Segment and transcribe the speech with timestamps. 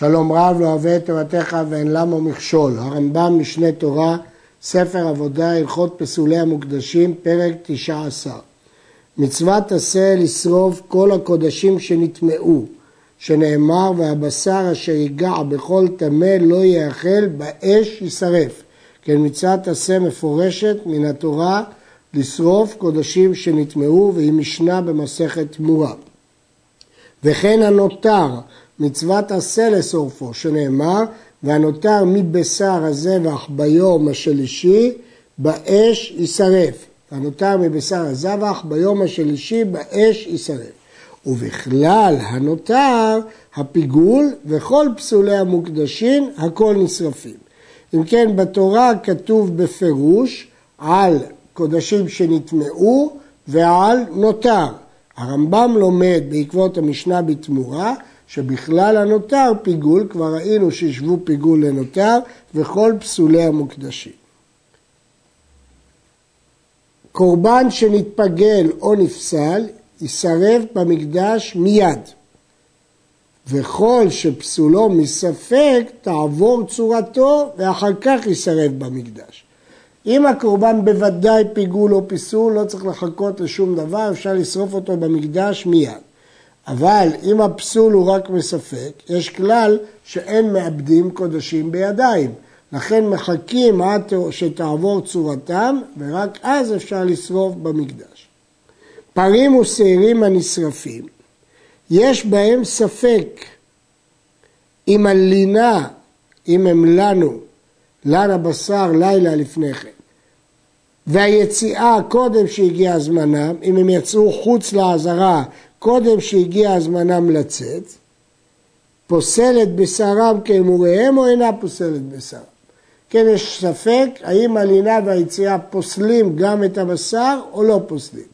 [0.00, 2.78] שלום רב לא אוהב את תורתך ואין למה מכשול.
[2.78, 4.16] הרמב"ם משנה תורה,
[4.62, 8.38] ספר עבודה, הלכות פסולי המוקדשים, פרק תשע עשר.
[9.18, 12.64] מצוות עשה לשרוף כל הקודשים שנטמעו,
[13.18, 18.62] שנאמר והבשר אשר ייגע בכל טמא לא יאכל באש יישרף.
[19.02, 21.62] כן מצוות עשה מפורשת מן התורה
[22.14, 25.92] לשרוף קודשים שנטמעו והיא משנה במסכת תמורה.
[27.24, 28.28] וכן הנותר
[28.80, 31.02] מצוות עשה לשורפו, שנאמר,
[31.42, 34.92] והנותר מבשר הזבח ביום השלישי,
[35.38, 36.86] באש יישרף.
[37.10, 40.80] הנותר מבשר הזבח ביום השלישי, באש יישרף.
[41.26, 43.18] ובכלל הנותר,
[43.54, 47.36] הפיגול וכל פסולי המוקדשים, הכל נשרפים.
[47.94, 51.18] אם כן, בתורה כתוב בפירוש על
[51.52, 53.16] קודשים שנטמעו
[53.48, 54.66] ועל נותר.
[55.16, 57.94] הרמב"ם לומד בעקבות המשנה בתמורה
[58.30, 62.18] שבכלל הנותר פיגול, כבר ראינו שהשוו פיגול לנותר,
[62.54, 64.12] וכל פסולי המוקדשים.
[67.12, 69.66] קורבן שנתפגל או נפסל,
[70.00, 71.98] יישרף במקדש מיד.
[73.48, 79.44] וכל שפסולו מספק, תעבור צורתו, ואחר כך יישרף במקדש.
[80.06, 85.66] אם הקורבן בוודאי פיגול או פיסול, לא צריך לחכות לשום דבר, אפשר לשרוף אותו במקדש
[85.66, 86.09] מיד.
[86.66, 92.32] אבל אם הפסול הוא רק מספק, יש כלל שאין מאבדים קודשים בידיים.
[92.72, 98.28] לכן מחכים עד שתעבור צורתם, ורק אז אפשר לשרוף במקדש.
[99.12, 101.06] פרים ושעירים הנשרפים,
[101.90, 103.44] יש בהם ספק
[104.88, 105.88] אם הלינה,
[106.48, 107.38] אם הם לנו,
[108.04, 109.88] לן הבשר לילה לפני כן,
[111.06, 115.44] והיציאה קודם שהגיע זמנם, אם הם יצאו חוץ לעזרה
[115.80, 117.82] קודם שהגיע זמנם לצאת,
[119.06, 122.40] פוסלת בשרם כאמוריהם או אינה פוסלת בשרם.
[123.10, 128.24] כן, יש ספק האם הלינה והיציאה פוסלים גם את הבשר או לא פוסלים.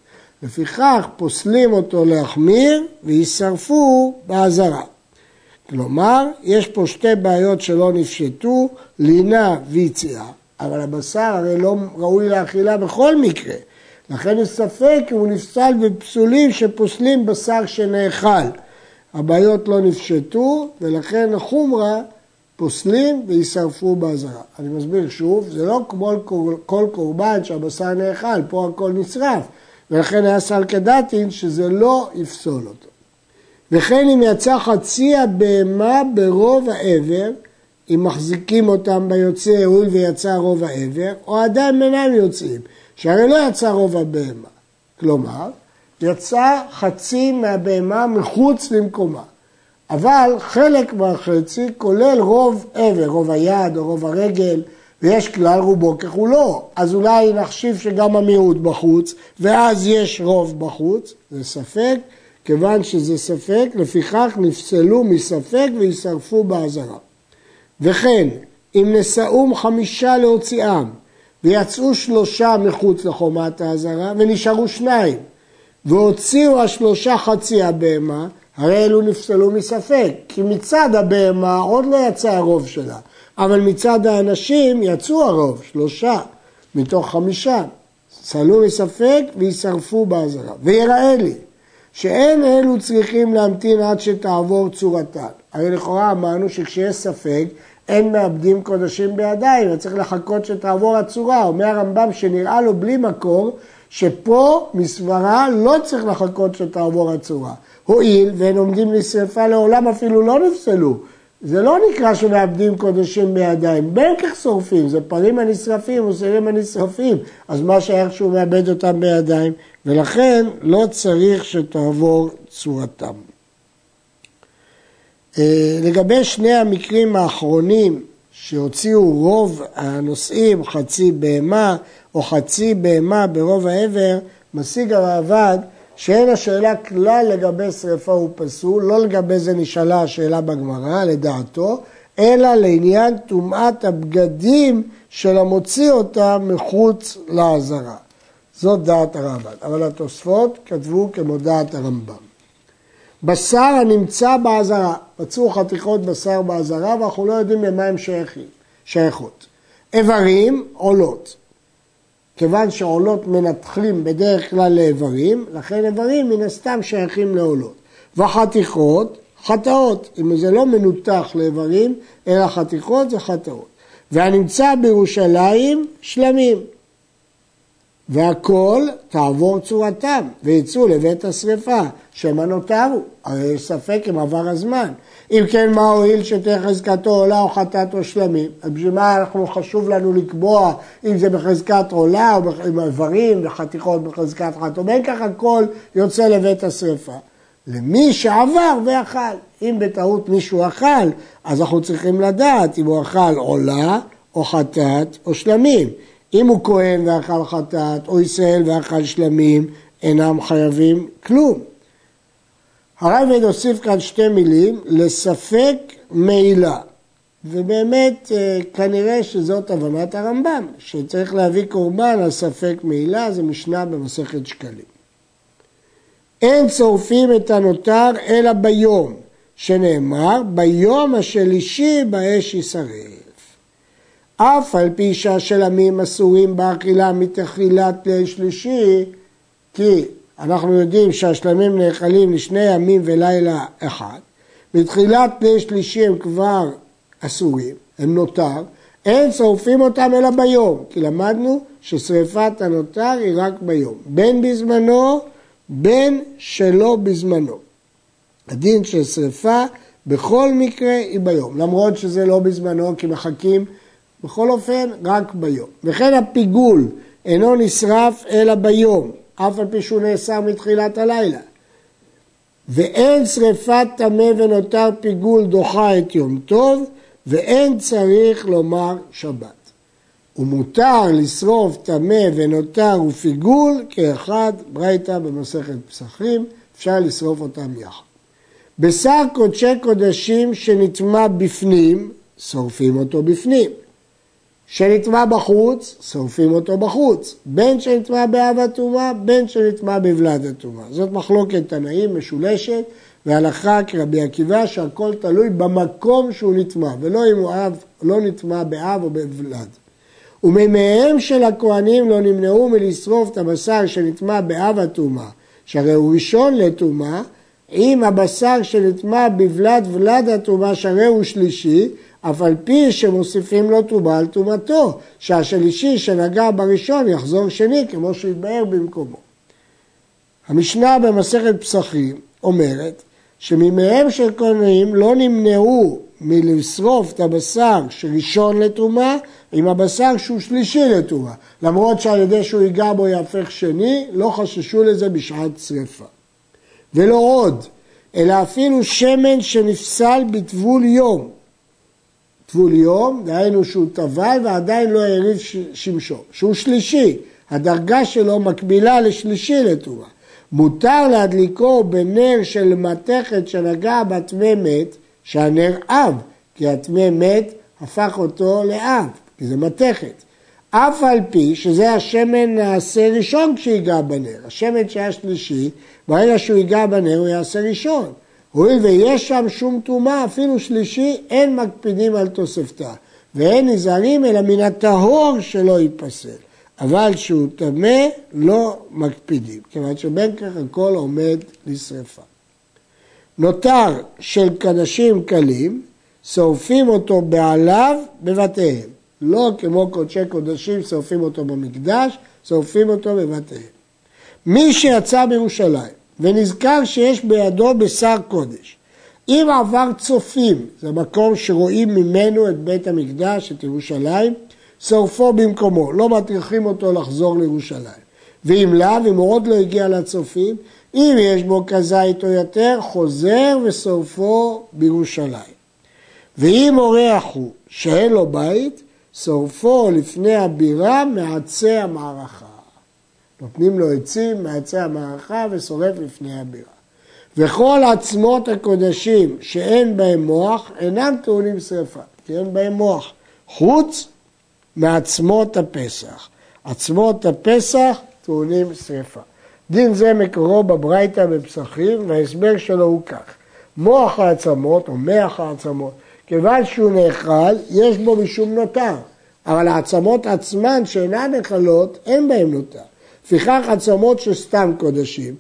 [0.43, 4.83] לפיכך פוסלים אותו להחמיר וישרפו באזהרה.
[5.69, 8.69] כלומר, יש פה שתי בעיות שלא נפשטו,
[8.99, 10.27] לינה ויציאה,
[10.61, 13.55] אבל הבשר הרי לא ראוי לאכילה בכל מקרה.
[14.11, 18.47] לכן יש ספק אם הוא נפסל בפסולים שפוסלים בשר שנאכל.
[19.15, 22.01] הבעיות לא נפשטו ולכן החומרה
[22.57, 24.43] פוסלים וישרפו באזהרה.
[24.59, 26.13] אני מסביר שוב, זה לא כמו
[26.67, 29.43] כל קורבן שהבשר נאכל, פה הכל נשרף.
[29.91, 32.89] ולכן היה סל קדטין שזה לא יפסול אותו.
[33.73, 37.31] וכן אם יצא חצי הבהמה ברוב העבר,
[37.91, 42.61] אם מחזיקים אותם ביוצא הואיל ויצא רוב העבר, או עדיין אינם יוצאים.
[42.97, 44.49] שהרי לא יצא רוב הבהמה.
[45.01, 45.51] כלומר,
[46.01, 49.23] יצא חצי מהבהמה מחוץ למקומה.
[49.91, 54.63] אבל חלק מהחצי כולל רוב עבר, רוב היד או רוב הרגל,
[55.03, 56.63] ויש כלל רובו ככולו.
[56.77, 61.99] אז אולי נחשיב שגם המיעוט בחוץ, ואז יש רוב בחוץ, זה ספק,
[62.45, 66.99] כיוון שזה ספק, לפיכך נפסלו מספק וישרפו באזהרה.
[67.81, 68.29] וכן,
[68.75, 70.85] אם נשאום חמישה להוציאם,
[71.47, 75.19] ויצאו שלושה מחוץ לחומת האזהרה ונשארו שניים.
[75.85, 82.67] והוציאו השלושה חצי הבהמה, הרי אלו נפסלו מספק, כי מצד הבהמה עוד לא יצא הרוב
[82.69, 82.99] שלה,
[83.39, 86.21] אבל מצד האנשים יצאו הרוב, שלושה
[86.75, 87.65] מתוך חמישה.
[88.23, 90.53] סלו מספק וישרפו באזהרה.
[90.63, 91.35] ויראה לי
[91.93, 95.27] שאין אלו צריכים להמתין עד שתעבור צורתן.
[95.53, 97.45] הרי לכאורה אמרנו שכשיש ספק
[97.89, 101.45] אין מאבדים קודשים בידיים, וצריך לחכות שתעבור הצורה.
[101.45, 103.57] אומר הרמב"ם שנראה לו בלי מקור,
[103.91, 107.55] שפה מסברה לא צריך לחכות שתעבור הצורה.
[107.85, 110.97] הואיל והם עומדים לשרפה לעולם אפילו לא נפסלו.
[111.43, 117.17] זה לא נקרא שמאבדים קודשים בידיים, בין כך שורפים, זה פרים הנשרפים או סירים הנשרפים,
[117.49, 119.53] אז מה שייך שהוא מאבד אותם בידיים?
[119.87, 123.36] ולכן לא צריך שתעבור צורתם.
[125.39, 131.77] אה, לגבי שני המקרים האחרונים שהוציאו רוב הנושאים, חצי בהמה
[132.15, 134.19] או חצי בהמה ברוב העבר,
[134.55, 135.59] משיג הראב"ד
[135.97, 141.81] שאין השאלה כלל לגבי שרפה ופסול, לא לגבי זה נשאלה השאלה בגמרא, לדעתו,
[142.19, 147.97] אלא לעניין טומאת הבגדים של המוציא אותם מחוץ לעזרה.
[148.61, 152.26] זאת דעת הרמב"ם, אבל התוספות כתבו כמו דעת הרמב"ם.
[153.27, 158.47] בשר הנמצא בעזרה, מצאו חתיכות בשר בעזרה ואנחנו לא יודעים למה שייכים,
[158.85, 159.47] שייכות.
[159.93, 161.37] איברים עולות.
[162.37, 167.75] כיוון שעולות מנתחים בדרך כלל לאיברים, לכן איברים מן הסתם שייכים לעולות.
[168.17, 170.09] וחתיכות, חטאות.
[170.19, 171.95] אם זה לא מנותח לאיברים,
[172.29, 173.69] אלא חתיכות זה חטאות.
[174.13, 176.59] והנמצא בירושלים, שלמים.
[178.09, 181.81] והכל תעבור צורתם, ויצאו לבית השרפה,
[182.13, 184.93] שמא נותרו, הרי יש ספק אם עבר הזמן.
[185.31, 188.51] אם כן, מה הועיל שתהיה חזקתו עולה או חטאת או שלמים?
[188.65, 190.75] בשביל מה אנחנו חשוב לנו לקבוע
[191.05, 195.65] אם זה בחזקת עולה או עם איברים וחתיכות בחזקת חטאת, בין כך הכל
[195.95, 197.19] יוצא לבית השרפה.
[197.67, 199.37] למי שעבר ואכל.
[199.63, 201.09] אם בטעות מישהו אכל,
[201.45, 203.99] אז אנחנו צריכים לדעת אם הוא אכל עולה
[204.35, 205.89] או חטאת או שלמים.
[206.35, 209.67] אם הוא כהן ואכל חטאת, או ישראל ואכל שלמים,
[210.03, 211.61] אינם חייבים כלום.
[213.01, 215.77] הרייבד הוסיף כאן שתי מילים, לספק
[216.11, 216.79] מעילה.
[217.45, 224.47] ובאמת אה, כנראה שזאת הבנת הרמב"ם, שצריך להביא קורבן על ספק מעילה, זה משנה במסכת
[224.47, 224.85] שקלים.
[226.43, 229.15] אין צורפים את הנותר אלא ביום,
[229.57, 233.26] שנאמר, ביום השלישי באש ישרף.
[234.37, 239.05] אף על פי שהשלמים אסורים באכילה מתחילת ליל שלישי,
[239.75, 240.05] כי
[240.39, 244.19] אנחנו יודעים שהשלמים נאכלים לשני ימים ולילה אחד,
[244.75, 246.71] מתחילת ליל שלישי הם כבר
[247.21, 248.63] אסורים, הם נותר,
[249.07, 255.21] אין שורפים אותם אלא ביום, כי למדנו ששריפת הנותר היא רק ביום, בין בזמנו
[255.69, 257.59] בין שלא בזמנו.
[258.49, 259.65] הדין של שריפה
[260.07, 263.65] בכל מקרה היא ביום, למרות שזה לא בזמנו כי מחכים
[264.27, 265.69] בכל אופן רק ביום.
[265.85, 266.89] וכן הפיגול
[267.25, 271.39] אינו נשרף אלא ביום, אף על פי שהוא נאסר מתחילת הלילה.
[272.69, 276.85] ואין שריפת טמא ונותר פיגול דוחה את יום טוב,
[277.27, 279.71] ואין צריך לומר שבת.
[280.39, 286.47] ומותר לשרוף טמא ונותר ופיגול כאחד, ברייתא במסכת פסחים,
[286.77, 288.05] אפשר לשרוף אותם יחד.
[288.79, 293.71] בשר קודשי קודשים שנטמע בפנים, שורפים אותו בפנים.
[294.67, 297.37] שנטמע בחוץ, שורפים אותו בחוץ.
[297.47, 300.85] בין שנטמע באב הטומאה, בין שנטמע בבלד הטומאה.
[300.91, 302.83] זאת מחלוקת תנאים משולשת,
[303.27, 309.03] והלכה כרבי עקיבא שהכל תלוי במקום שהוא נטמע, ולא אם הוא אב, לא נטמע באב
[309.03, 309.69] או בבלד.
[310.45, 315.29] ומימיהם של הכהנים לא נמנעו מלשרוף את הבשר שנטמע באב הטומאה,
[315.65, 317.23] שהרי הוא ראשון לטומאה,
[317.69, 321.89] עם הבשר שנטמע בבלד ולד הטומאה, שהרי הוא שלישי,
[322.21, 328.65] אף על פי שמוסיפים לו טומאה על טומאתו, שהשלישי שנגע בראשון יחזור שני, כמו שהתבהר
[328.65, 329.17] במקומו.
[330.49, 333.03] המשנה במסכת פסחים אומרת
[333.39, 339.17] שמימיהם של כהנים לא נמנעו מלשרוף את הבשר שראשון לטומאה
[339.53, 341.35] עם הבשר שהוא שלישי לטומאה.
[341.63, 346.05] למרות שעל ידי שהוא ייגע בו יהפך שני, לא חששו לזה בשעת שרפה.
[346.95, 347.65] ולא עוד,
[348.17, 351.36] אלא אפילו שמן שנפסל בטבול יום.
[352.47, 355.39] טבול יום, דהיינו שהוא טבל ועדיין לא העריב
[355.73, 357.17] שמשו, שהוא שלישי,
[357.51, 360.07] הדרגה שלו מקבילה לשלישי לטומאה.
[360.53, 366.15] מותר להדליקו בנר של מתכת שנגע בטמא מת, שהנר אב,
[366.55, 369.07] כי הטמא מת הפך אותו לאב,
[369.39, 370.23] כי זה מתכת.
[370.71, 374.39] אף על פי שזה השמן נעשה ראשון כשיגע בנר.
[374.47, 375.71] השמן שהיה שלישי,
[376.09, 378.13] ברגע שהוא ייגע בנר הוא יעשה ראשון.
[378.57, 382.95] הואיל ויש שם שום טומאה, אפילו שלישי, אין מקפידים על תוספתה.
[383.35, 386.29] ואין נזהרים אלא מן הטהור שלא ייפסל.
[386.81, 392.23] אבל שהוא טמא, לא מקפידים, כיוון שבין כך הכל עומד לשרפה.
[393.39, 395.83] נותר של קדשים קלים,
[396.25, 398.89] שורפים אותו בעליו בבתיהם.
[399.21, 403.63] לא כמו קודשי קודשים שורפים אותו במקדש, שורפים אותו בבתיהם.
[404.47, 408.77] מי שיצא בירושלים ונזכר שיש בידו בשר קודש,
[409.29, 414.35] אם עבר צופים, זה מקום שרואים ממנו את בית המקדש, את ירושלים,
[414.81, 418.07] שורפו במקומו, לא מטריחים אותו לחזור לירושלים.
[418.45, 420.57] ואם לאו, אם הוא עוד לא הגיע לצופים,
[420.95, 425.57] אם יש בו כזית או יותר, חוזר ושורפו בירושלים.
[426.39, 428.83] ואם אורח הוא שאין לו בית,
[429.15, 432.56] שורפו לפני הבירה מעצי המערכה.
[433.41, 436.77] נותנים לו עצים מעצי המערכה ושורף לפני הבירה.
[437.37, 443.13] וכל עצמות הקודשים שאין בהם מוח אינם טעונים שרפה, כי אין בהם מוח,
[443.47, 444.09] חוץ
[444.77, 446.29] מעצמות הפסח.
[446.65, 449.21] עצמות הפסח טעונים שרפה.
[449.71, 453.35] דין זה מקורו בברייתא בפסחים, וההסבר שלו הוא כך:
[453.77, 455.93] מוח העצמות, או מח העצמות,
[456.27, 458.95] כיוון שהוא נאכל, יש בו משום נותר,
[459.47, 462.81] אבל העצמות עצמן שאינן נאכלות, אין בהן נותר.
[463.27, 465.35] לפיכך עצמות שסתם קודשים,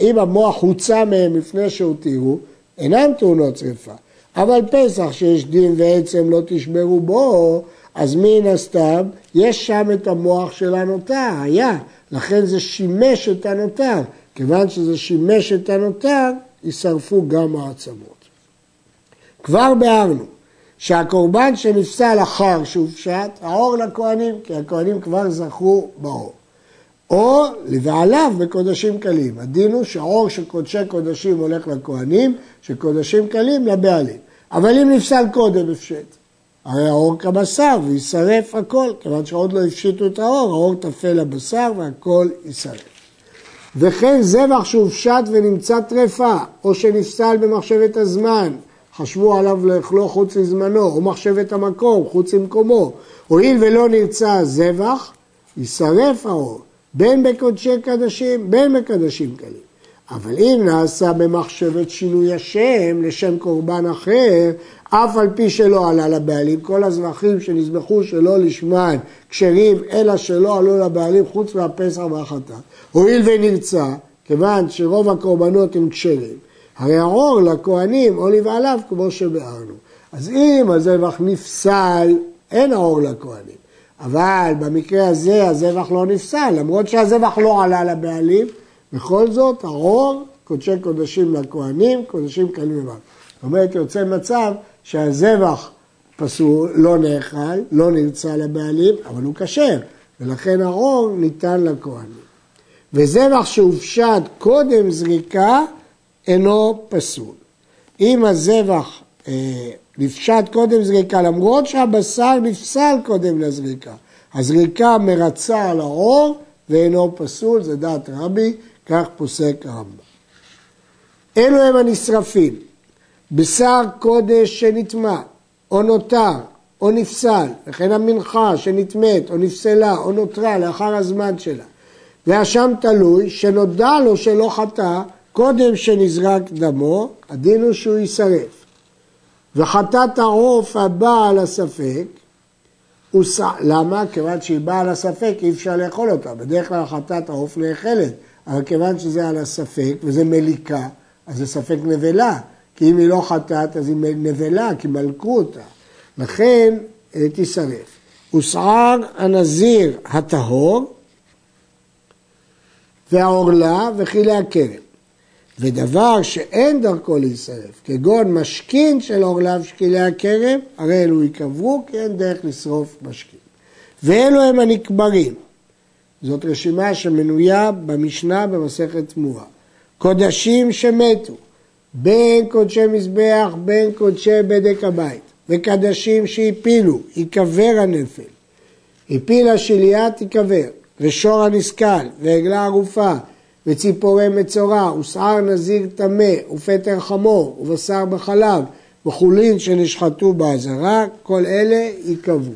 [0.00, 2.38] אם המוח הוצא מהם לפני שהותירו,
[2.78, 3.92] אינן טעונות שרפה.
[4.36, 7.62] אבל פסח שיש דין ועצם לא תשברו בו,
[7.94, 9.02] אז מן הסתם
[9.34, 11.78] יש שם את המוח של הנותר, היה,
[12.12, 14.00] לכן זה שימש את הנותר.
[14.34, 16.30] כיוון שזה שימש את הנותר,
[16.64, 18.24] יישרפו גם העצמות.
[19.42, 20.24] כבר ביארנו
[20.78, 26.32] שהקורבן שנפסל אחר שהופשט, האור לכהנים, כי הכהנים כבר זכו באור.
[27.10, 29.38] או לבעליו בקודשים קלים.
[29.38, 34.18] הדין הוא שהאור של קודשי קודשים הולך לכהנים, שקודשים קלים לבעלים.
[34.52, 36.16] אבל אם נפסל קודם הפשט,
[36.64, 42.28] הרי האור כבשר ויישרף הכל, כיוון שעוד לא הפשיטו את האור, האור טפל לבשר והכל
[42.44, 42.84] יישרף.
[43.76, 48.52] וכן זבח שהופשט ונמצא טרפה, או שנפסל במחשבת הזמן,
[48.96, 52.92] חשבו עליו לאכלו חוץ לזמנו, או מחשבת המקום, חוץ למקומו.
[53.28, 55.12] הואיל ולא נרצה זבח,
[55.56, 56.60] יישרף האור,
[56.94, 59.70] בין בקודשי קדשים, בין בקדשים קלים.
[60.10, 64.50] אבל אם נעשה במחשבת שינוי השם לשם קורבן אחר,
[64.90, 68.96] אף על פי שלא עלה לבעלים, כל הזבחים שנזבחו שלא לשמן
[69.28, 72.54] כשרים, אלא שלא עלו לבעלים חוץ מהפסח והחטאת.
[72.92, 73.86] הואיל ונרצה,
[74.24, 76.38] כיוון שרוב הקורבנות הם כשרים,
[76.76, 79.74] הרי האור לכהנים או לבעליו כמו שביארנו.
[80.12, 82.16] אז אם הזבח נפסל,
[82.50, 83.59] אין האור לכהנים.
[84.00, 88.46] אבל במקרה הזה הזבח לא נפסל, למרות שהזבח לא עלה לבעלים,
[88.92, 92.96] בכל זאת האור קודשי קודשים לכהנים, קודשים קלים לבעל.
[93.34, 94.52] זאת אומרת, יוצא מצב
[94.84, 95.70] שהזבח
[96.16, 99.78] פסול, לא נאכל, לא נרצה לבעלים, אבל הוא כשר,
[100.20, 102.30] ולכן האור ניתן לכהנים.
[102.94, 105.64] וזבח שהופשט קודם זריקה,
[106.26, 107.34] אינו פסול.
[108.00, 113.94] אם הזבח אה, נפשט קודם זריקה, למרות שהבשר נפסל קודם לזריקה,
[114.34, 116.38] הזריקה מרצה על האור
[116.68, 120.10] ואינו פסול, זה דעת רבי, כך פוסק הרמב"ם.
[121.36, 122.54] אלו הם הנשרפים,
[123.32, 125.20] בשר קודש שנטמע,
[125.70, 126.32] או נותר,
[126.80, 131.64] או נפסל, וכן המנחה שנטמאת, או נפסלה, או נותרה לאחר הזמן שלה,
[132.26, 135.00] והשם תלוי, שנודע לו שלא חטא,
[135.32, 138.59] קודם שנזרק דמו, הדין הוא שהוא יישרף.
[139.56, 142.04] וחטאת העוף הבא על הספק,
[143.22, 143.40] ס...
[143.60, 144.04] למה?
[144.12, 146.34] כיוון שהיא באה על הספק אי אפשר לאכול אותה.
[146.34, 148.12] בדרך כלל חטאת העוף נאכלת,
[148.46, 150.88] אבל כיוון שזה על הספק וזה מליקה,
[151.26, 152.38] אז זה ספק נבלה.
[152.76, 155.60] כי אם היא לא חטאת אז היא נבלה, כי מלקו אותה.
[156.18, 156.78] לכן
[157.16, 157.98] אה, תישרף.
[158.30, 160.94] הוסער הנזיר הטהור
[163.12, 164.89] והעורלה וכלי הכרם.
[165.60, 172.16] ודבר שאין דרכו להישרף, כגון משכין של עורליו שקילי הכרם, הרי אלו ייקברו כי אין
[172.16, 173.38] דרך לשרוף משכין.
[174.02, 175.34] ואלו הם הנקברים.
[176.22, 179.44] זאת רשימה שמנויה במשנה במסכת תמורה.
[179.98, 181.36] קודשים שמתו,
[181.94, 188.22] בין קודשי מזבח, בין קודשי בדק הבית, וקדשים שהפילו, ייקבר הנפל.
[189.10, 190.68] הפילה שלייה תיקבר,
[191.00, 193.14] ושור הנסכל, ועגלה ערופה,
[193.66, 198.64] וציפורי מצורע, ושער נזיר טמא, ופטר חמור, ובשר בחלב,
[199.06, 202.54] וחולין שנשחטו באזהרה, כל אלה ייקברו.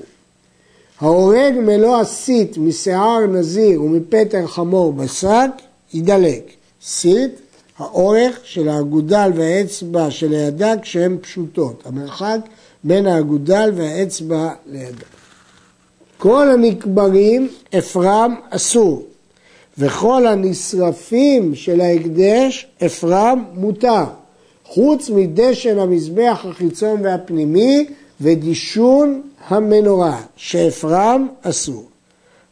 [1.01, 5.51] ההורג מלוא הסית משיער נזיר ומפטר חמור בשק,
[5.95, 6.51] ידלק.
[6.83, 7.31] סית,
[7.79, 12.39] האורך של האגודל והאצבע של הידה כשהן פשוטות, המרחק
[12.85, 15.07] בין האגודל והאצבע לידה.
[16.19, 19.03] כל הנקברים אפרם אסור,
[19.79, 24.05] וכל הנשרפים של ההקדש אפרם מותר,
[24.65, 27.87] חוץ מדשן המזבח החיצון והפנימי
[28.21, 31.85] ודישון המנורה, שאפרם אסור.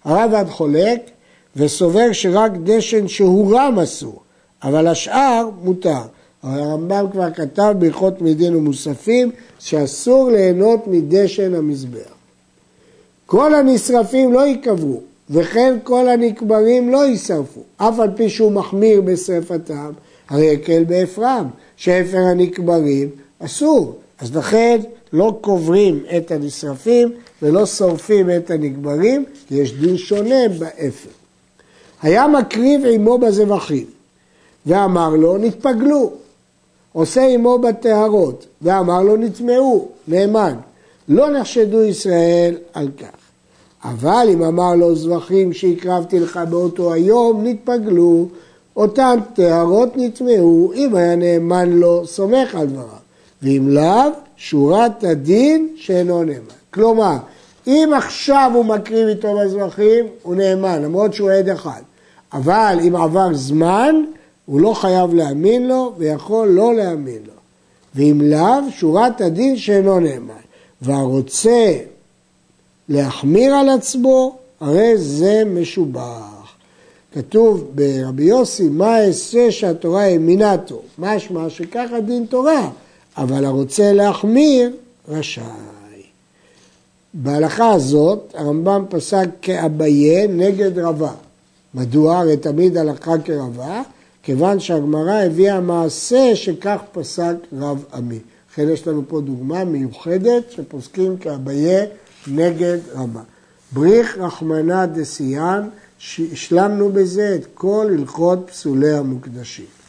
[0.04, 1.10] הרב חולק
[1.56, 4.20] וסובר שרק דשן שהורם אסור,
[4.62, 6.02] אבל השאר מותר.
[6.42, 12.12] הרמב"ם כבר כתב בהלכות מדין ומוספים שאסור ליהנות מדשן המזבח.
[13.26, 15.00] כל הנשרפים לא ייקברו,
[15.30, 19.92] וכן כל הנקברים לא יישרפו, אף על פי שהוא מחמיר בשרפתם,
[20.28, 23.98] הרי יקל באפרם, שאפר הנקברים אסור.
[24.18, 24.80] אז לכן
[25.12, 27.12] לא קוברים את הנשרפים
[27.42, 31.10] ולא שורפים את הנקברים, כי יש דין שונה באפר.
[32.02, 33.86] היה מקריב עמו בזבחים,
[34.66, 36.12] ואמר לו, נתפגלו.
[36.92, 40.54] עושה עמו בטהרות, ואמר לו, נטמעו, נאמן.
[41.08, 43.21] לא נחשדו ישראל על כך.
[43.84, 48.26] אבל אם אמר לו זבחים שהקרבתי לך באותו היום, נתפגלו,
[48.76, 53.02] אותן טהרות נטמעו, אם היה נאמן לו, סומך על דבריו.
[53.42, 56.40] ואם לאו, שורת הדין שאינו נאמן.
[56.70, 57.16] כלומר,
[57.66, 61.80] אם עכשיו הוא מקריב איתו בזבחים, הוא נאמן, למרות שהוא עד אחד.
[62.32, 63.94] אבל אם עבר זמן,
[64.46, 67.32] הוא לא חייב להאמין לו ויכול לא להאמין לו.
[67.94, 70.34] ואם לאו, שורת הדין שאינו נאמן.
[70.82, 71.72] והרוצה
[72.92, 76.52] להחמיר על עצמו, הרי זה משובח.
[77.12, 80.82] כתוב ברבי יוסי, מה אעשה שהתורה האמינה טוב?
[80.98, 82.70] משמע שככה דין תורה,
[83.16, 84.70] אבל הרוצה להחמיר,
[85.08, 85.42] רשאי.
[87.14, 91.12] בהלכה הזאת הרמב"ם פסק כאביה נגד רבה.
[91.74, 92.18] מדוע?
[92.18, 93.82] הרי תמיד הלכה כרבה,
[94.22, 98.18] כיוון שהגמרא הביאה מעשה שכך פסק רב עמי.
[98.52, 101.84] לכן יש לנו פה דוגמה מיוחדת שפוסקים כאביה
[102.26, 103.20] נגד רבה.
[103.72, 105.68] בריך רחמנא דסיאן,
[106.32, 109.81] השלמנו בזה את כל הלכות פסולי המוקדשים.